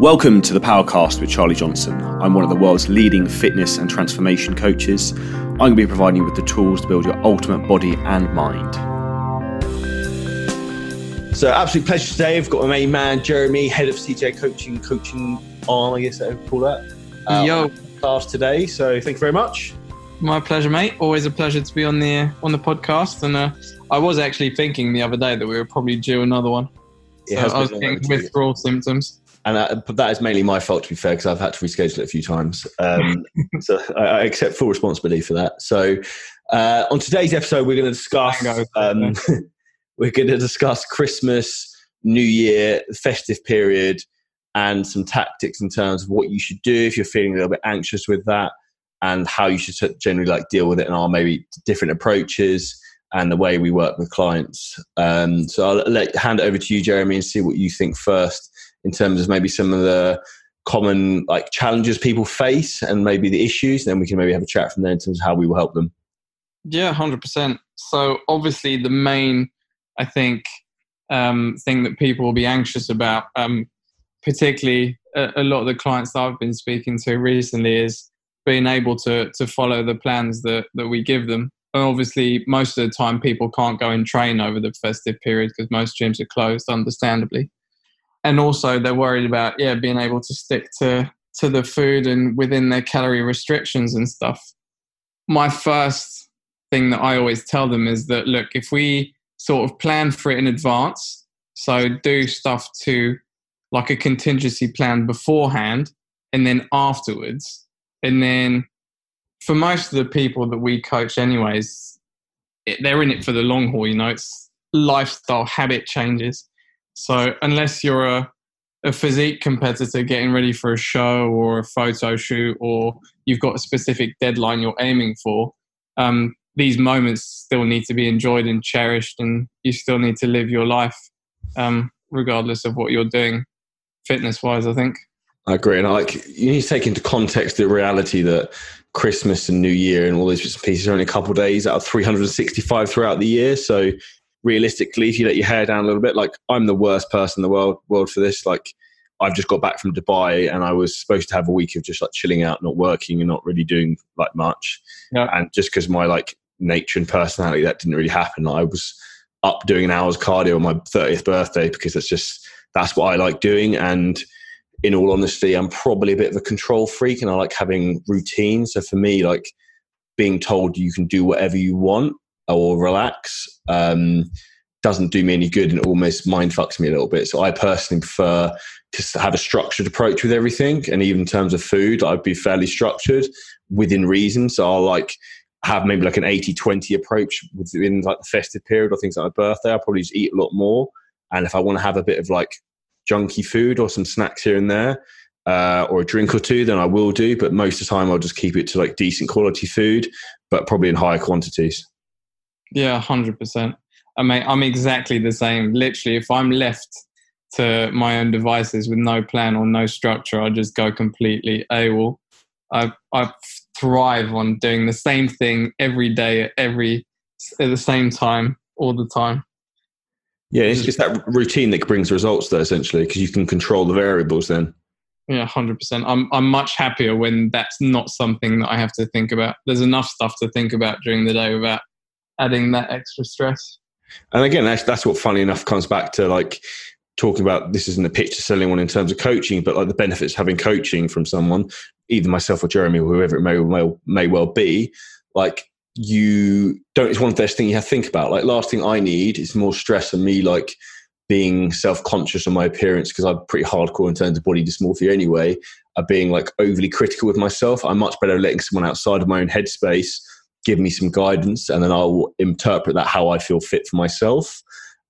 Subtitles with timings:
[0.00, 2.00] Welcome to the Powercast with Charlie Johnson.
[2.00, 5.10] I'm one of the world's leading fitness and transformation coaches.
[5.10, 8.32] I'm going to be providing you with the tools to build your ultimate body and
[8.32, 8.76] mind.
[11.36, 12.36] So, absolute pleasure today.
[12.36, 16.28] I've got my main man, Jeremy, head of CJ Coaching, coaching on, I guess I
[16.28, 16.96] would call that.
[17.26, 17.68] Uh, Yo.
[17.98, 18.66] Class today.
[18.66, 19.74] So, thank you very much.
[20.20, 20.94] My pleasure, mate.
[21.00, 23.24] Always a pleasure to be on the on the podcast.
[23.24, 23.50] And uh,
[23.90, 26.68] I was actually thinking the other day that we were probably due another one.
[27.26, 30.94] So I was getting withdrawal symptoms and that, that is mainly my fault to be
[30.94, 32.66] fair because I've had to reschedule it a few times.
[32.78, 33.24] Um,
[33.60, 35.60] so I, I, accept full responsibility for that.
[35.62, 35.96] So
[36.50, 38.44] uh, on today's episode, we're going to discuss
[38.76, 39.14] um,
[39.98, 44.00] we're going to discuss Christmas, New Year, festive period,
[44.54, 47.50] and some tactics in terms of what you should do if you're feeling a little
[47.50, 48.52] bit anxious with that,
[49.02, 52.80] and how you should generally like deal with it, and our maybe different approaches
[53.14, 54.78] and the way we work with clients.
[54.98, 57.96] Um, so I'll let hand it over to you, Jeremy, and see what you think
[57.96, 58.50] first
[58.88, 60.18] in terms of maybe some of the
[60.64, 63.84] common like challenges people face and maybe the issues.
[63.84, 65.56] Then we can maybe have a chat from there in terms of how we will
[65.56, 65.92] help them.
[66.64, 67.58] Yeah, hundred percent.
[67.76, 69.50] So obviously the main,
[69.98, 70.44] I think,
[71.10, 73.66] um, thing that people will be anxious about, um,
[74.22, 78.10] particularly a, a, lot of the clients that I've been speaking to recently, is
[78.46, 81.50] being able to to follow the plans that that we give them.
[81.74, 85.52] And obviously, most of the time, people can't go and train over the festive period
[85.54, 87.50] because most gyms are closed, understandably
[88.24, 92.36] and also they're worried about yeah being able to stick to to the food and
[92.36, 94.40] within their calorie restrictions and stuff.
[95.28, 96.28] My first
[96.70, 100.30] thing that i always tell them is that look if we sort of plan for
[100.30, 103.16] it in advance so do stuff to
[103.72, 105.90] like a contingency plan beforehand
[106.32, 107.66] and then afterwards.
[108.02, 108.64] And then
[109.40, 111.98] for most of the people that we coach anyways
[112.66, 116.47] it, they're in it for the long haul you know it's lifestyle habit changes
[116.98, 118.28] so unless you're a,
[118.84, 123.54] a physique competitor getting ready for a show or a photo shoot, or you've got
[123.54, 125.54] a specific deadline you're aiming for,
[125.96, 130.26] um, these moments still need to be enjoyed and cherished, and you still need to
[130.26, 130.96] live your life
[131.56, 133.44] um, regardless of what you're doing,
[134.04, 134.66] fitness wise.
[134.66, 134.96] I think.
[135.46, 138.52] I agree, and I like you need to take into context the reality that
[138.92, 141.76] Christmas and New Year and all these pieces are only a couple of days out
[141.76, 143.54] of 365 throughout the year.
[143.54, 143.92] So
[144.48, 147.40] realistically, if you let your hair down a little bit, like I'm the worst person
[147.40, 148.46] in the world world for this.
[148.46, 148.72] Like
[149.20, 151.82] I've just got back from Dubai and I was supposed to have a week of
[151.82, 154.80] just like chilling out, not working and not really doing like much.
[155.12, 155.28] Yeah.
[155.32, 158.44] And just because my like nature and personality, that didn't really happen.
[158.44, 158.98] Like, I was
[159.42, 163.16] up doing an hour's cardio on my 30th birthday because that's just that's what I
[163.16, 163.76] like doing.
[163.76, 164.18] And
[164.82, 168.02] in all honesty, I'm probably a bit of a control freak and I like having
[168.08, 168.64] routine.
[168.64, 169.52] So for me, like
[170.16, 172.14] being told you can do whatever you want
[172.48, 174.24] or relax um,
[174.82, 177.28] doesn't do me any good and almost mind fucks me a little bit.
[177.28, 178.56] So I personally prefer
[178.92, 180.84] to have a structured approach with everything.
[180.90, 183.26] And even in terms of food, I'd be fairly structured
[183.70, 184.48] within reason.
[184.48, 185.14] So I'll like
[185.64, 189.24] have maybe like an 80 20 approach within like the festive period or things like
[189.36, 189.72] my birthday.
[189.72, 190.88] I'll probably just eat a lot more.
[191.32, 192.50] And if I want to have a bit of like
[193.10, 195.02] junky food or some snacks here and there,
[195.46, 197.36] uh, or a drink or two, then I will do.
[197.36, 200.06] But most of the time, I'll just keep it to like decent quality food,
[200.50, 201.86] but probably in higher quantities.
[202.72, 203.74] Yeah, hundred percent.
[204.16, 205.72] I mean, I'm exactly the same.
[205.72, 206.88] Literally, if I'm left
[207.54, 212.16] to my own devices with no plan or no structure, I just go completely AWOL.
[212.72, 213.32] I I
[213.78, 217.06] thrive on doing the same thing every day, at every
[217.60, 219.44] at the same time, all the time.
[220.50, 223.94] Yeah, it's just that routine that brings results, though, essentially, because you can control the
[223.94, 224.48] variables.
[224.48, 224.74] Then.
[225.28, 226.04] Yeah, hundred percent.
[226.06, 229.56] I'm I'm much happier when that's not something that I have to think about.
[229.66, 231.82] There's enough stuff to think about during the day without
[232.38, 233.78] adding that extra stress.
[234.32, 236.62] And again, that's that's what funny enough comes back to like
[237.16, 239.88] talking about this isn't a pitch to selling one in terms of coaching, but like
[239.88, 241.68] the benefits of having coaching from someone,
[242.08, 244.92] either myself or Jeremy or whoever it may may, may well be,
[245.34, 248.30] like you don't it's one of those things you have to think about.
[248.30, 250.74] Like last thing I need is more stress on me like
[251.28, 255.56] being self-conscious on my appearance because I'm pretty hardcore in terms of body dysmorphia anyway,
[255.96, 257.84] of being like overly critical with myself.
[257.84, 260.20] I'm much better letting someone outside of my own headspace
[260.64, 264.62] give me some guidance and then I'll interpret that how I feel fit for myself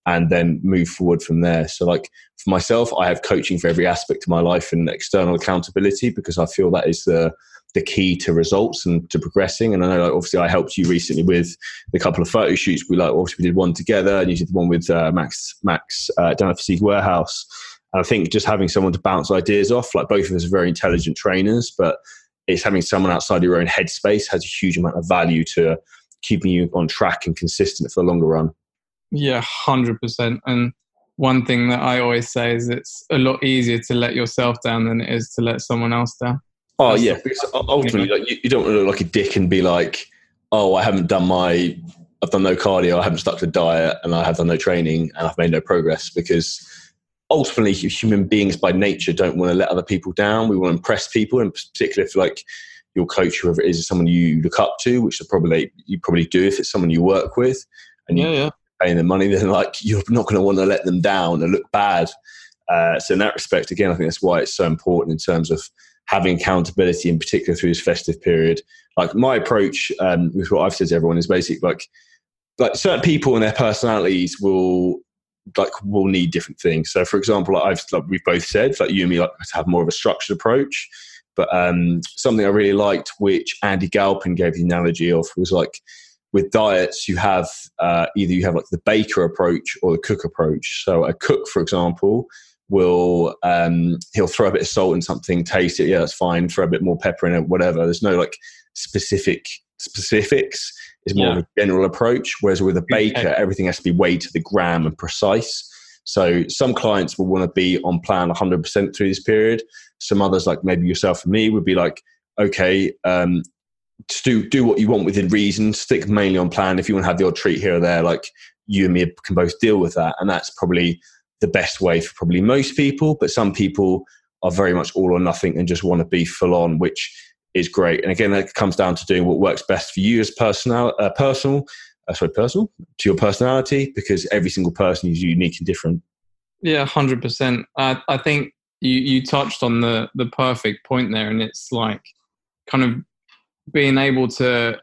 [0.06, 1.68] and then move forward from there.
[1.68, 5.34] So, like for myself, I have coaching for every aspect of my life and external
[5.34, 7.32] accountability because I feel that is the
[7.74, 9.74] the key to results and to progressing.
[9.74, 11.54] And I know, like, obviously, I helped you recently with
[11.92, 12.86] the couple of photo shoots.
[12.88, 15.54] We like obviously we did one together, and you did the one with uh, Max
[15.62, 17.46] Max uh, down at Fatigue Warehouse.
[17.92, 20.50] And I think just having someone to bounce ideas off, like both of us are
[20.50, 21.98] very intelligent trainers, but
[22.48, 25.76] it's having someone outside your own headspace has a huge amount of value to
[26.22, 28.50] keeping you on track and consistent for the longer run.
[29.10, 30.40] Yeah, hundred percent.
[30.46, 30.72] And
[31.16, 34.86] one thing that I always say is it's a lot easier to let yourself down
[34.86, 36.40] than it is to let someone else down.
[36.78, 39.36] Oh That's yeah, because ultimately, like, you, you, don't want to look like a dick
[39.36, 40.06] and be like,
[40.52, 41.76] "Oh, I haven't done my,
[42.22, 45.10] I've done no cardio, I haven't stuck to diet, and I have done no training,
[45.16, 46.64] and I've made no progress." Because
[47.30, 50.48] ultimately, human beings by nature don't want to let other people down.
[50.48, 52.44] We want to impress people, and particularly if like
[52.94, 56.26] your coach, whoever it is, is someone you look up to, which probably you probably
[56.26, 57.64] do if it's someone you work with,
[58.08, 58.50] and yeah, yeah.
[58.80, 61.52] paying them money, then like you're not going to want to let them down and
[61.52, 62.10] look bad.
[62.68, 65.50] Uh, so in that respect, again, I think that's why it's so important in terms
[65.50, 65.62] of
[66.06, 68.60] having accountability, in particular through this festive period.
[68.96, 71.86] Like my approach um, with what I've said to everyone is basically like
[72.58, 74.96] like certain people and their personalities will
[75.56, 76.90] like will need different things.
[76.90, 79.56] So, for example, like I've like we've both said, like you and me, like to
[79.56, 80.88] have more of a structured approach.
[81.36, 85.80] But um, something I really liked, which Andy Galpin gave the analogy of, was like
[86.32, 87.48] with diets, you have
[87.78, 90.84] uh, either you have like the baker approach or the cook approach.
[90.84, 92.26] So, a cook, for example,
[92.68, 96.48] will um, he'll throw a bit of salt in something, taste it, yeah, that's fine.
[96.48, 97.84] Throw a bit more pepper in it, whatever.
[97.84, 98.36] There's no like
[98.74, 99.46] specific
[99.78, 100.72] specifics
[101.06, 101.38] is more yeah.
[101.38, 102.34] of a general approach.
[102.40, 105.68] Whereas with a baker, everything has to be weighed to the gram and precise.
[106.04, 109.62] So some clients will want to be on plan 100% through this period.
[110.00, 112.02] Some others, like maybe yourself and me, would be like,
[112.38, 113.42] okay, um,
[114.22, 115.72] do do what you want within reason.
[115.72, 116.78] Stick mainly on plan.
[116.78, 118.30] If you want to have the odd treat here or there, like
[118.66, 121.00] you and me can both deal with that, and that's probably
[121.40, 123.16] the best way for probably most people.
[123.18, 124.04] But some people
[124.42, 127.12] are very much all or nothing and just want to be full on, which
[127.54, 128.02] is great.
[128.02, 131.10] And again, that comes down to doing what works best for you as personal, uh,
[131.10, 131.66] personal,
[132.08, 136.02] uh, sorry, personal to your personality, because every single person is unique and different.
[136.62, 137.66] Yeah, hundred percent.
[137.76, 142.02] I I think you you touched on the the perfect point there, and it's like
[142.68, 142.94] kind of
[143.72, 144.78] being able to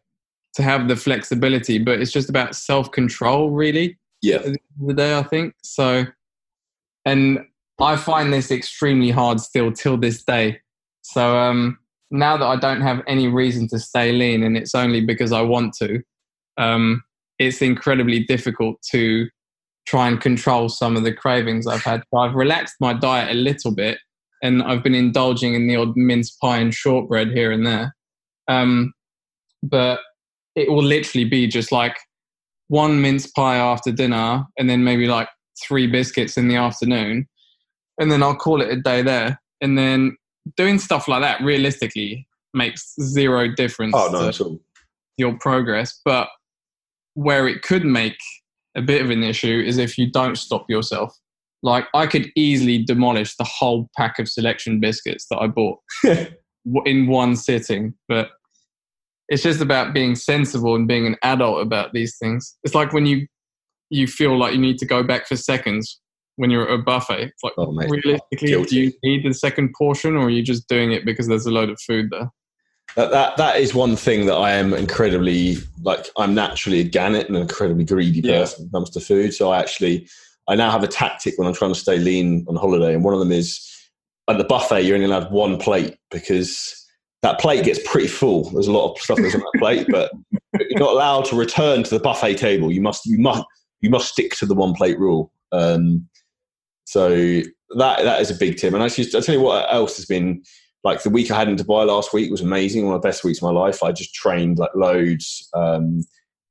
[0.56, 3.97] to have the flexibility, but it's just about self control, really.
[4.21, 4.39] Yeah.
[4.81, 6.06] the day, I think so.
[7.06, 7.39] And
[7.79, 10.62] I find this extremely hard still till this day.
[11.01, 11.77] So um,
[12.19, 15.41] now that I don't have any reason to stay lean and it's only because I
[15.41, 16.01] want to,
[16.57, 17.03] um,
[17.39, 19.27] it's incredibly difficult to
[19.85, 22.03] try and control some of the cravings I've had.
[22.15, 24.00] I've relaxed my diet a little bit
[24.41, 27.95] and I've been indulging in the odd mince pie and shortbread here and there.
[28.47, 28.94] Um,
[29.62, 30.00] but
[30.56, 31.97] it will literally be just like
[32.67, 35.29] one mince pie after dinner and then maybe like
[35.63, 37.27] three biscuits in the afternoon.
[38.00, 39.41] And then I'll call it a day there.
[39.62, 40.17] And then
[40.57, 44.59] doing stuff like that realistically makes zero difference oh, no, to
[45.18, 46.00] your progress.
[46.06, 46.30] But
[47.13, 48.18] where it could make
[48.75, 51.18] a bit of an issue is if you don't stop yourself.
[51.63, 55.80] Like I could easily demolish the whole pack of selection biscuits that I bought
[56.86, 58.30] in one sitting, but
[59.30, 62.56] it's just about being sensible and being an adult about these things.
[62.63, 63.27] It's like when you
[63.89, 66.00] you feel like you need to go back for seconds
[66.38, 67.24] when you're at a buffet.
[67.24, 70.92] It's like oh, realistically, do you need the second portion, or are you just doing
[70.92, 72.30] it because there's a load of food there?
[72.96, 76.08] That, that that is one thing that I am incredibly like.
[76.18, 78.64] I'm naturally a gannet and an incredibly greedy person yeah.
[78.64, 79.34] when it comes to food.
[79.34, 80.08] So I actually
[80.48, 83.14] I now have a tactic when I'm trying to stay lean on holiday, and one
[83.14, 83.72] of them is
[84.28, 86.86] at the buffet you're only allowed one plate because
[87.22, 88.50] that plate gets pretty full.
[88.52, 90.12] There's a lot of stuff that's on that plate, but
[90.54, 92.72] you're not allowed to return to the buffet table.
[92.72, 93.44] You must you must
[93.82, 95.32] you must stick to the one plate rule.
[95.52, 96.08] Um,
[96.86, 98.74] so that that is a big tip.
[98.74, 100.44] And actually, I'll tell you what else has been
[100.84, 102.86] like the week I had in Dubai last week was amazing.
[102.86, 103.84] One of the best weeks of my life.
[103.84, 106.04] I just trained like loads, um,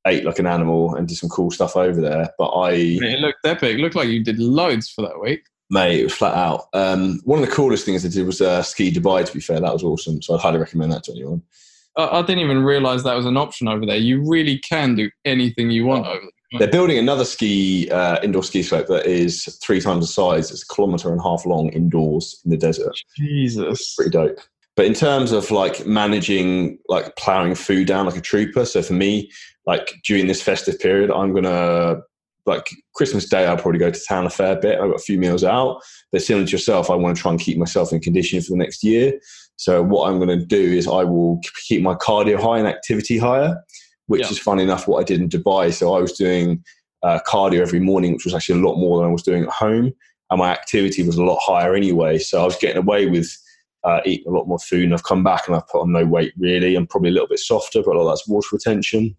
[0.06, 2.28] ate like an animal, and did some cool stuff over there.
[2.36, 3.78] But I it looked epic.
[3.78, 5.44] It looked like you did loads for that week.
[5.70, 6.66] Mate, it was flat out.
[6.74, 9.24] Um, one of the coolest things I did was uh, ski Dubai.
[9.24, 10.20] To be fair, that was awesome.
[10.20, 11.42] So I'd highly recommend that to anyone.
[11.96, 13.96] I, I didn't even realize that was an option over there.
[13.96, 16.30] You really can do anything you want over there.
[16.58, 20.50] They're building another ski uh, indoor ski slope that is three times the size.
[20.50, 22.94] It's a kilometer and a half long indoors in the desert.
[23.16, 24.38] Jesus, pretty dope.
[24.76, 28.64] But in terms of like managing, like plowing food down like a trooper.
[28.64, 29.30] So for me,
[29.66, 32.00] like during this festive period, I'm gonna
[32.46, 34.78] like Christmas Day, I'll probably go to town a fair bit.
[34.78, 35.80] I've got a few meals out.
[36.12, 38.58] But similar to yourself, I want to try and keep myself in condition for the
[38.58, 39.18] next year.
[39.56, 43.18] So what I'm going to do is I will keep my cardio high and activity
[43.18, 43.56] higher
[44.06, 44.30] which yeah.
[44.30, 45.72] is funny enough what I did in Dubai.
[45.72, 46.62] So I was doing
[47.02, 49.50] uh, cardio every morning, which was actually a lot more than I was doing at
[49.50, 49.92] home.
[50.30, 52.18] And my activity was a lot higher anyway.
[52.18, 53.36] So I was getting away with
[53.84, 54.84] uh, eating a lot more food.
[54.84, 56.74] And I've come back and I've put on no weight really.
[56.74, 59.14] I'm probably a little bit softer, but a lot of that's water retention.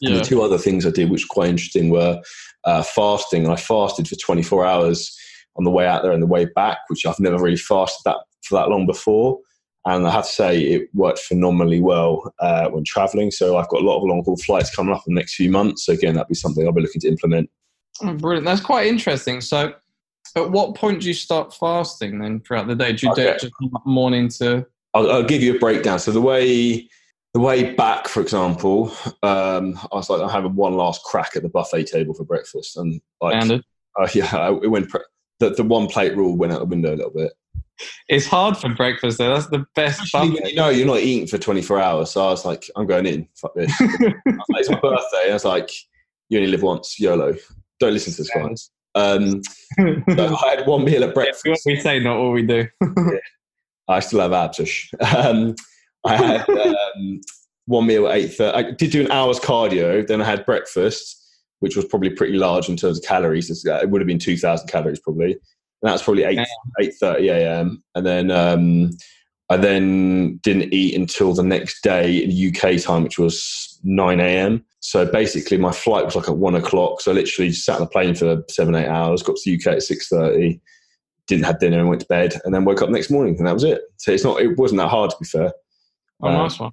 [0.00, 0.10] Yeah.
[0.10, 2.20] And the two other things I did, which were quite interesting, were
[2.64, 3.44] uh, fasting.
[3.44, 5.18] And I fasted for 24 hours
[5.56, 8.18] on the way out there and the way back, which I've never really fasted that
[8.42, 9.38] for that long before.
[9.86, 13.30] And I have to say, it worked phenomenally well uh, when traveling.
[13.30, 15.50] So I've got a lot of long haul flights coming up in the next few
[15.50, 15.86] months.
[15.86, 17.48] So again, that'd be something I'll be looking to implement.
[18.02, 18.44] Oh, brilliant.
[18.44, 19.40] That's quite interesting.
[19.40, 19.72] So
[20.36, 22.92] at what point do you start fasting then throughout the day?
[22.92, 23.30] Do you do Okay.
[23.32, 23.52] it just
[23.86, 24.66] morning to?
[24.92, 25.98] I'll, I'll give you a breakdown.
[25.98, 26.88] So the way
[27.32, 31.42] the way back, for example, um, I was like, I'm having one last crack at
[31.42, 34.88] the buffet table for breakfast, and like, uh, yeah, it went.
[34.88, 35.00] Pre-
[35.38, 37.32] the, the one plate rule went out the window a little bit.
[38.08, 39.34] It's hard for breakfast though.
[39.34, 42.30] That's the best Especially when you know you're not eating for 24 hours, so I
[42.30, 43.28] was like, I'm going in.
[43.36, 43.72] Fuck this.
[43.80, 45.22] Like, it's my birthday.
[45.24, 45.70] And I was like,
[46.28, 47.34] you only live once, YOLO.
[47.78, 48.70] Don't listen to this, guys.
[48.94, 49.42] Um,
[50.16, 51.46] so I had one meal at breakfast.
[51.46, 52.66] what we say, not all we do.
[53.88, 54.90] I still have abs.
[55.14, 55.54] Um,
[56.04, 57.20] I had um,
[57.66, 58.56] one meal at eight thirty.
[58.56, 60.06] I did do an hour's cardio.
[60.06, 61.16] Then I had breakfast,
[61.60, 63.50] which was probably pretty large in terms of calories.
[63.66, 65.36] Uh, It would have been two thousand calories probably.
[65.82, 66.46] And that was probably eight
[66.80, 67.82] eight thirty a.m.
[67.94, 68.90] And then um,
[69.48, 74.64] I then didn't eat until the next day in UK time, which was nine a.m.
[74.80, 77.00] So basically, my flight was like at one o'clock.
[77.00, 79.22] So I literally just sat on the plane for seven eight hours.
[79.22, 80.60] Got to the UK at six thirty
[81.30, 83.54] didn't have dinner and went to bed and then woke up next morning and that
[83.54, 83.82] was it.
[83.98, 85.52] So it's not it wasn't that hard to be fair.
[86.22, 86.72] oh, Uh, nice one.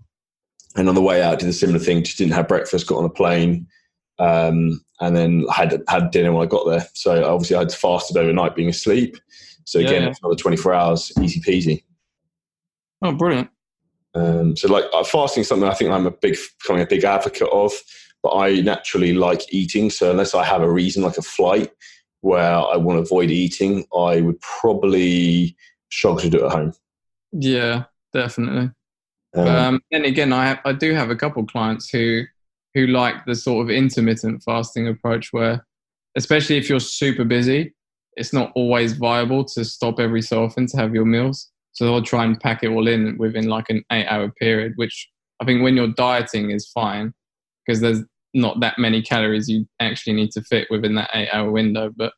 [0.76, 3.06] And on the way out did a similar thing, just didn't have breakfast, got on
[3.06, 3.68] a plane,
[4.20, 6.86] um, and then had had dinner when I got there.
[6.94, 9.18] So obviously I had fasted overnight being asleep.
[9.66, 10.10] So again, yeah.
[10.10, 11.84] it's another 24 hours, easy peasy.
[13.02, 13.50] Oh, brilliant.
[14.16, 17.04] Um, so like uh, fasting is something I think I'm a big becoming a big
[17.04, 17.74] advocate of,
[18.24, 19.90] but I naturally like eating.
[19.90, 21.72] So unless I have a reason like a flight
[22.22, 25.56] where I want to avoid eating, I would probably
[25.92, 26.74] struggle to do it at home.
[27.32, 28.72] Yeah, definitely.
[29.36, 32.24] Um, Um, then again, I have, I do have a couple clients who
[32.78, 35.66] who like the sort of intermittent fasting approach, where
[36.16, 37.74] especially if you're super busy,
[38.16, 41.50] it's not always viable to stop every so often to have your meals.
[41.72, 45.46] So they'll try and pack it all in within like an eight-hour period, which I
[45.46, 47.14] think when you're dieting is fine
[47.66, 48.04] because there's
[48.36, 51.92] not that many calories you actually need to fit within that eight-hour window.
[51.96, 52.14] But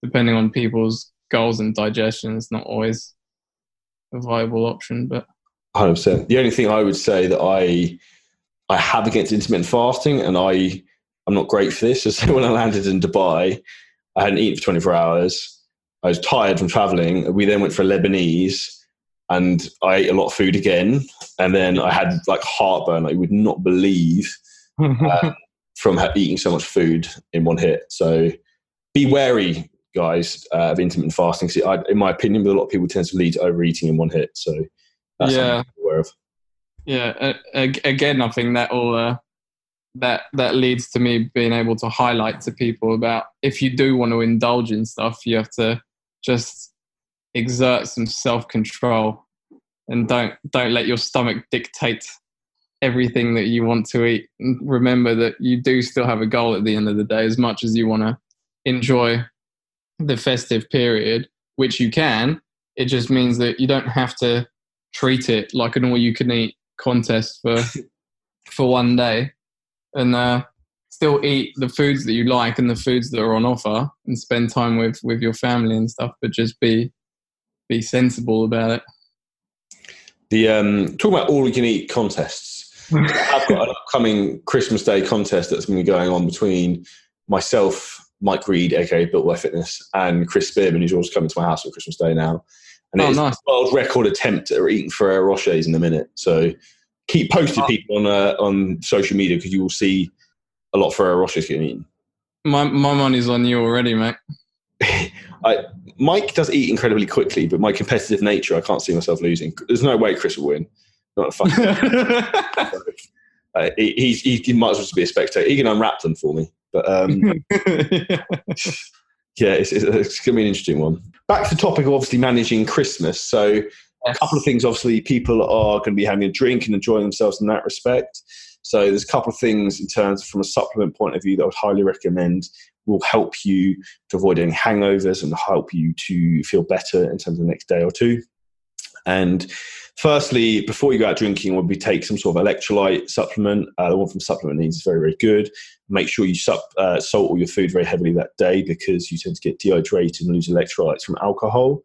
[0.00, 3.14] depending on people's goals and digestion, it's not always
[4.14, 5.08] a viable option.
[5.08, 5.26] But
[5.74, 6.28] Hundred percent.
[6.28, 7.98] The only thing I would say that I
[8.72, 10.82] I have against intermittent fasting, and I
[11.26, 12.06] I'm not great for this.
[12.06, 13.62] Is when I landed in Dubai,
[14.16, 15.58] I hadn't eaten for 24 hours.
[16.02, 17.32] I was tired from traveling.
[17.32, 18.66] We then went for a Lebanese,
[19.28, 21.02] and I ate a lot of food again.
[21.38, 23.06] And then I had like heartburn.
[23.06, 24.34] I would not believe
[24.82, 25.32] uh,
[25.76, 27.82] from eating so much food in one hit.
[27.90, 28.30] So
[28.94, 31.48] be wary, guys, uh, of intermittent fasting.
[31.48, 33.96] 'cause I, in my opinion, a lot of people tend to lead to overeating in
[33.96, 34.30] one hit.
[34.34, 34.52] So
[35.20, 35.62] that's Yeah.
[35.80, 36.10] aware of.
[36.84, 39.16] Yeah, again, I think that all uh,
[39.94, 43.96] that that leads to me being able to highlight to people about if you do
[43.96, 45.80] want to indulge in stuff, you have to
[46.24, 46.72] just
[47.34, 49.24] exert some self control
[49.88, 52.04] and don't don't let your stomach dictate
[52.80, 54.28] everything that you want to eat.
[54.40, 57.24] And remember that you do still have a goal at the end of the day,
[57.24, 58.18] as much as you want to
[58.64, 59.24] enjoy
[60.00, 62.40] the festive period, which you can.
[62.74, 64.48] It just means that you don't have to
[64.94, 67.58] treat it like an all-you-can-eat contest for
[68.50, 69.32] for one day,
[69.94, 70.44] and uh,
[70.90, 74.18] still eat the foods that you like and the foods that are on offer, and
[74.18, 76.12] spend time with with your family and stuff.
[76.20, 76.92] But just be
[77.68, 78.82] be sensible about it.
[80.30, 82.60] The um, talking about all you can eat contests.
[82.94, 86.84] I've got an upcoming Christmas Day contest that's going to be going on between
[87.28, 91.46] myself, Mike Reed, aka Built by Fitness, and Chris Spearman, who's also coming to my
[91.46, 92.44] house for Christmas Day now.
[92.92, 93.34] And Oh, it's nice.
[93.34, 96.10] a world record attempt at eating Ferrero Rochers in a minute.
[96.14, 96.52] So
[97.08, 97.66] keep posting Oh.
[97.66, 100.10] people on uh, on social media because you will see
[100.74, 101.84] a lot of Ferrero Rochers getting eaten.
[102.44, 104.16] My my money's on you already, mate.
[105.44, 105.64] I,
[105.98, 109.52] Mike does eat incredibly quickly, but my competitive nature, I can't see myself losing.
[109.68, 110.66] There's no way Chris will win.
[111.16, 112.84] Not a fucking
[113.54, 115.46] Uh, he, he, he might as well just be a spectator.
[115.46, 116.50] He can unwrap them for me.
[116.72, 117.44] But um,
[119.38, 121.02] yeah, it's, it's, it's going to be an interesting one.
[121.28, 123.20] Back to the topic of obviously managing Christmas.
[123.20, 123.62] So,
[124.04, 127.02] a couple of things obviously, people are going to be having a drink and enjoying
[127.02, 128.20] themselves in that respect.
[128.62, 131.44] So, there's a couple of things in terms from a supplement point of view that
[131.44, 132.48] I would highly recommend
[132.86, 133.76] will help you
[134.10, 137.68] to avoid any hangovers and help you to feel better in terms of the next
[137.68, 138.20] day or two.
[139.06, 139.50] And
[139.96, 143.68] firstly, before you go out drinking, would be take some sort of electrolyte supplement.
[143.78, 145.50] Uh, the one from Supplement Needs is very, very good.
[145.88, 149.18] Make sure you sup, uh, salt all your food very heavily that day because you
[149.18, 151.82] tend to get dehydrated and lose electrolytes from alcohol.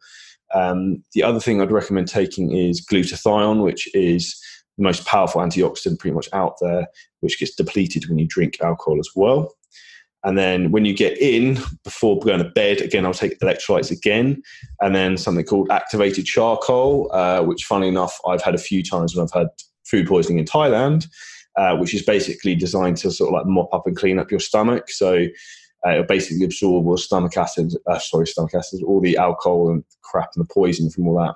[0.53, 4.39] Um, the other thing I'd recommend taking is glutathione, which is
[4.77, 6.87] the most powerful antioxidant pretty much out there,
[7.19, 9.53] which gets depleted when you drink alcohol as well.
[10.27, 14.43] And then when you get in, before going to bed, again, I'll take electrolytes again.
[14.81, 19.15] And then something called activated charcoal, uh, which, funnily enough, I've had a few times
[19.15, 19.49] when I've had
[19.85, 21.07] food poisoning in Thailand,
[21.55, 24.41] uh, which is basically designed to sort of like mop up and clean up your
[24.41, 24.91] stomach.
[24.91, 25.27] So
[25.85, 29.83] Uh, it'll basically absorb all stomach acid, uh, sorry, stomach acid, all the alcohol and
[30.01, 31.35] crap and the poison from all that.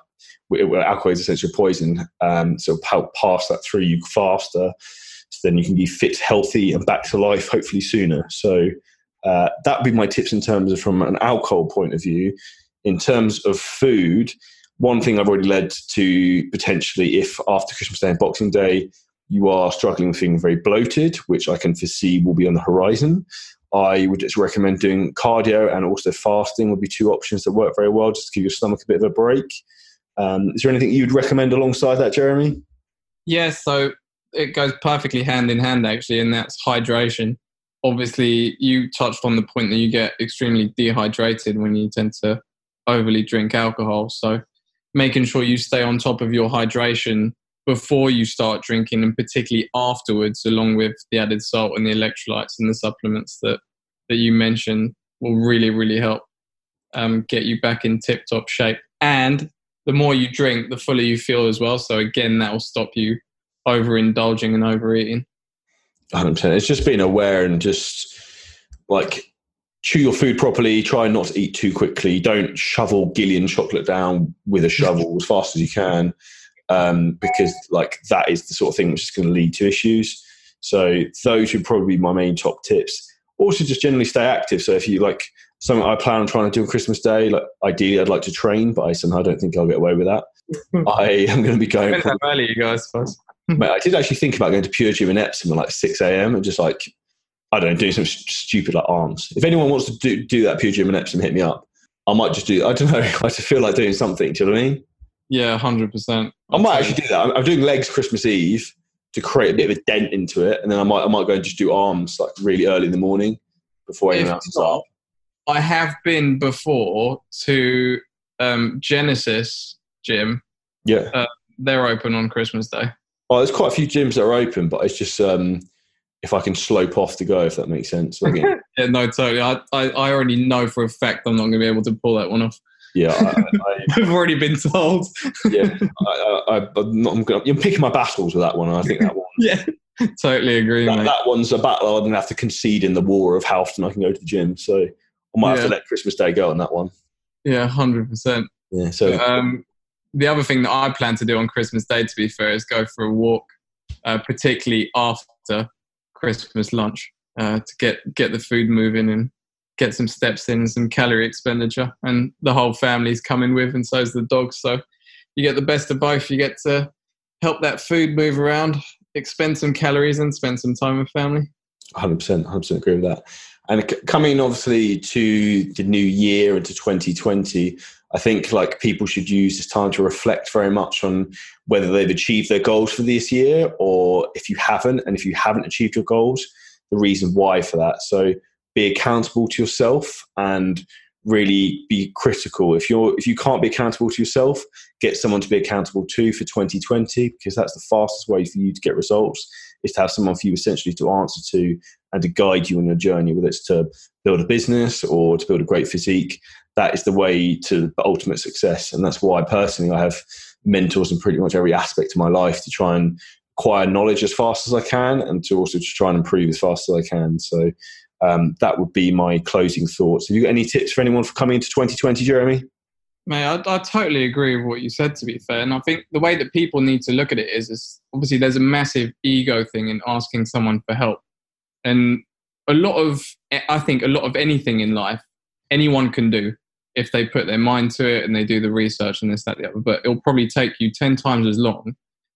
[0.84, 4.72] Alcohol is essentially poison, um, so help pass that through you faster.
[5.32, 8.26] So then you can be fit, healthy, and back to life hopefully sooner.
[8.28, 8.68] So
[9.24, 12.36] uh, that would be my tips in terms of from an alcohol point of view.
[12.84, 14.32] In terms of food,
[14.76, 18.90] one thing I've already led to potentially, if after Christmas Day and Boxing Day
[19.28, 22.60] you are struggling with feeling very bloated, which I can foresee will be on the
[22.60, 23.24] horizon,
[23.72, 27.74] I would just recommend doing cardio and also fasting would be two options that work
[27.74, 29.46] very well just to give your stomach a bit of a break.
[30.18, 32.60] Um, is there anything you'd recommend alongside that, Jeremy?
[33.24, 33.92] Yeah, so
[34.32, 37.36] it goes perfectly hand in hand actually, and that's hydration.
[37.84, 42.40] Obviously, you touched on the point that you get extremely dehydrated when you tend to
[42.86, 44.08] overly drink alcohol.
[44.08, 44.40] So,
[44.94, 47.32] making sure you stay on top of your hydration
[47.66, 52.54] before you start drinking and particularly afterwards, along with the added salt and the electrolytes
[52.58, 53.60] and the supplements that,
[54.08, 56.22] that you mentioned, will really, really help
[56.94, 58.78] um, get you back in tip top shape.
[59.00, 59.50] And
[59.86, 61.78] the more you drink, the fuller you feel as well.
[61.78, 63.18] So, again, that will stop you
[63.66, 65.26] overindulging and overeating.
[66.12, 66.44] 100%.
[66.56, 68.20] It's just being aware and just
[68.88, 69.24] like
[69.82, 70.82] chew your food properly.
[70.82, 72.20] Try not to eat too quickly.
[72.20, 76.12] Don't shovel Gillian chocolate down with a shovel as fast as you can
[76.68, 79.66] um, because like that is the sort of thing which is going to lead to
[79.66, 80.24] issues.
[80.60, 83.08] So those would probably be my main top tips.
[83.38, 84.62] Also, just generally stay active.
[84.62, 85.24] So if you like
[85.58, 88.32] something I plan on trying to do on Christmas Day, like ideally I'd like to
[88.32, 90.24] train, but I somehow don't think I'll get away with that.
[90.86, 92.00] I am going to be going.
[92.00, 93.18] How early you guys, first.
[93.58, 96.00] Mate, I did actually think about going to Pure Gym in Epsom at like 6
[96.00, 96.34] a.m.
[96.34, 96.82] and just like,
[97.52, 99.32] I don't know, doing some stupid like arms.
[99.36, 101.66] If anyone wants to do, do that Pure Gym in Epsom, hit me up.
[102.06, 104.32] I might just do, I don't know, I just feel like doing something.
[104.32, 104.84] Do you know what I mean?
[105.28, 106.32] Yeah, 100%.
[106.50, 107.20] I might actually do that.
[107.20, 108.74] I'm, I'm doing legs Christmas Eve
[109.14, 110.60] to create a bit of a dent into it.
[110.62, 112.92] And then I might, I might go and just do arms like really early in
[112.92, 113.38] the morning
[113.86, 114.82] before anyone else is up.
[115.46, 118.00] I have been before to
[118.38, 120.42] um, Genesis Gym.
[120.84, 121.10] Yeah.
[121.14, 121.26] Uh,
[121.58, 122.92] they're open on Christmas Day.
[123.30, 125.60] Oh, there's quite a few gyms that are open, but it's just um,
[126.22, 128.20] if I can slope off to go, if that makes sense.
[128.34, 129.40] yeah, no, totally.
[129.40, 131.92] I, I, I already know for a fact I'm not going to be able to
[131.92, 132.58] pull that one off.
[132.94, 135.06] Yeah, I, have already been told.
[135.46, 135.78] yeah,
[136.48, 138.68] I, am not, I'm, I'm, picking my battles with that one.
[138.68, 139.24] I think that one.
[139.38, 139.64] yeah,
[140.20, 140.84] totally agree.
[140.84, 143.44] That, that, one's a battle I'm going to have to concede in the war of
[143.44, 144.58] how often I can go to the gym.
[144.58, 145.56] So I might yeah.
[145.56, 146.90] have to let Christmas Day go on that one.
[147.44, 148.46] Yeah, hundred percent.
[148.70, 148.90] Yeah.
[148.90, 149.64] So um,
[150.14, 152.64] the other thing that I plan to do on Christmas Day, to be fair, is
[152.64, 153.44] go for a walk,
[154.04, 155.68] uh, particularly after
[156.14, 159.30] Christmas lunch, uh, to get get the food moving and
[159.78, 163.86] get some steps in, and some calorie expenditure, and the whole family's coming with, and
[163.86, 164.52] so's the dog.
[164.52, 164.80] So
[165.36, 166.30] you get the best of both.
[166.30, 166.90] You get to
[167.40, 168.76] help that food move around,
[169.14, 171.48] expend some calories, and spend some time with family.
[171.94, 173.24] 100%, 100% agree with that.
[173.72, 177.78] And coming obviously to the new year into 2020,
[178.14, 181.32] I think like people should use this time to reflect very much on
[181.68, 185.34] whether they've achieved their goals for this year or if you haven't, and if you
[185.34, 186.46] haven't achieved your goals,
[186.90, 188.02] the reason why for that.
[188.02, 188.34] So
[188.74, 190.84] be accountable to yourself and
[191.24, 192.74] really be critical.
[192.74, 194.62] If you're if you can't be accountable to yourself,
[195.00, 198.74] get someone to be accountable to for 2020 because that's the fastest way for you
[198.74, 199.48] to get results
[199.82, 201.78] is to have someone for you essentially to answer to
[202.12, 203.90] and to guide you on your journey, whether it's to
[204.24, 206.40] build a business or to build a great physique.
[206.76, 208.92] That is the way to ultimate success.
[208.92, 210.16] And that's why personally I have
[210.64, 213.18] mentors in pretty much every aspect of my life to try and
[213.58, 216.58] acquire knowledge as fast as I can and to also to try and improve as
[216.58, 217.38] fast as I can.
[217.38, 217.70] So
[218.22, 220.28] um, that would be my closing thoughts.
[220.28, 222.64] Have you got any tips for anyone for coming into 2020, Jeremy?
[223.26, 225.14] Mate, I, I, totally agree with what you said.
[225.16, 227.50] To be fair, and I think the way that people need to look at it
[227.50, 231.20] is, is obviously there's a massive ego thing in asking someone for help,
[231.84, 232.22] and
[232.68, 233.22] a lot of
[233.68, 235.20] I think a lot of anything in life
[235.70, 236.52] anyone can do
[236.94, 239.58] if they put their mind to it and they do the research and this that
[239.58, 239.80] the other.
[239.80, 241.94] But it'll probably take you ten times as long,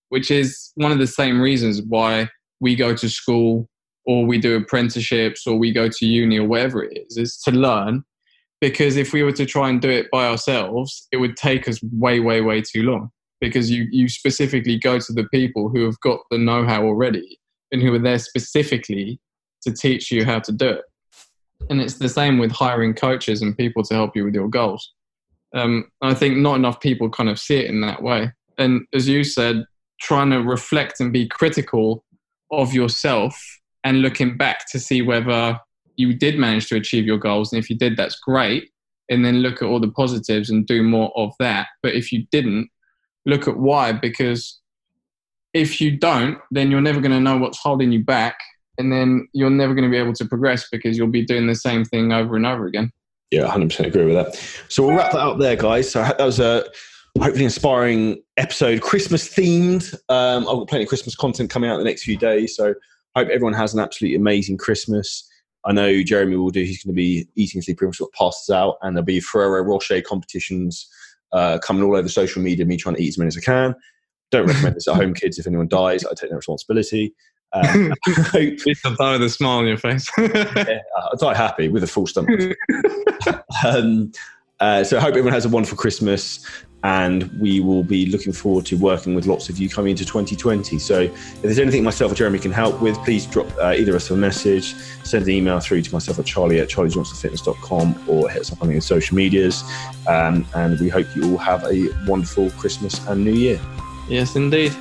[0.09, 2.29] which is one of the same reasons why
[2.61, 3.69] we go to school
[4.07, 7.51] or we do apprenticeships or we go to uni or whatever it is, is to
[7.51, 8.05] learn.
[8.61, 11.79] Because if we were to try and do it by ourselves, it would take us
[11.93, 13.11] way, way, way too long.
[13.41, 17.39] Because you, you specifically go to the people who have got the know how already
[17.71, 19.21] and who are there specifically
[19.67, 20.85] to teach you how to do it.
[21.69, 24.93] And it's the same with hiring coaches and people to help you with your goals.
[25.55, 28.33] Um, I think not enough people kind of see it in that way.
[28.59, 29.65] And as you said,
[30.01, 32.05] trying to reflect and be critical
[32.51, 33.41] of yourself
[33.85, 35.59] and looking back to see whether
[35.97, 37.53] you did manage to achieve your goals.
[37.53, 38.71] And if you did, that's great.
[39.09, 41.69] And then look at all the positives and do more of that.
[41.83, 42.69] But if you didn't,
[43.25, 43.93] look at why.
[43.93, 44.61] Because
[45.55, 48.37] if you don't, then you're never going to know what's holding you back.
[48.79, 51.55] And then you're never going to be able to progress because you'll be doing the
[51.55, 52.93] same thing over and over again.
[53.31, 54.37] Yeah, 100% agree with that.
[54.69, 55.91] So we'll wrap that up there, guys.
[55.91, 56.65] So that was a
[57.19, 59.95] hopefully inspiring episode, Christmas themed.
[60.09, 62.55] Um, I've got plenty of Christmas content coming out in the next few days.
[62.55, 62.75] So
[63.17, 65.29] hope everyone has an absolutely amazing Christmas.
[65.65, 66.63] I know Jeremy will do.
[66.63, 69.63] He's going to be eating his pretty much what passes out, and there'll be Ferrero
[69.63, 70.89] Rocher competitions
[71.33, 72.65] uh, coming all over social media.
[72.65, 73.75] Me trying to eat as many as I can.
[74.31, 75.39] Don't recommend this at home, kids.
[75.39, 77.15] If anyone dies, I take no responsibility.
[77.65, 77.95] Um,
[78.33, 80.11] die with a smile on your face.
[80.19, 82.57] yeah, I'll die happy with a full stomach.
[83.67, 84.13] um,
[84.61, 86.45] uh, so I hope everyone has a wonderful Christmas
[86.87, 90.79] and we will be looking forward to working with lots of you coming into 2020.
[90.79, 93.97] So if there's anything myself or Jeremy can help with, please drop uh, either of
[93.97, 98.43] us a message, send an email through to myself at charlie at charliejohnsonfitness.com or hit
[98.43, 99.65] us up on the social medias.
[100.07, 103.61] Um, and we hope you all have a wonderful Christmas and New Year.
[104.09, 104.73] Yes, indeed.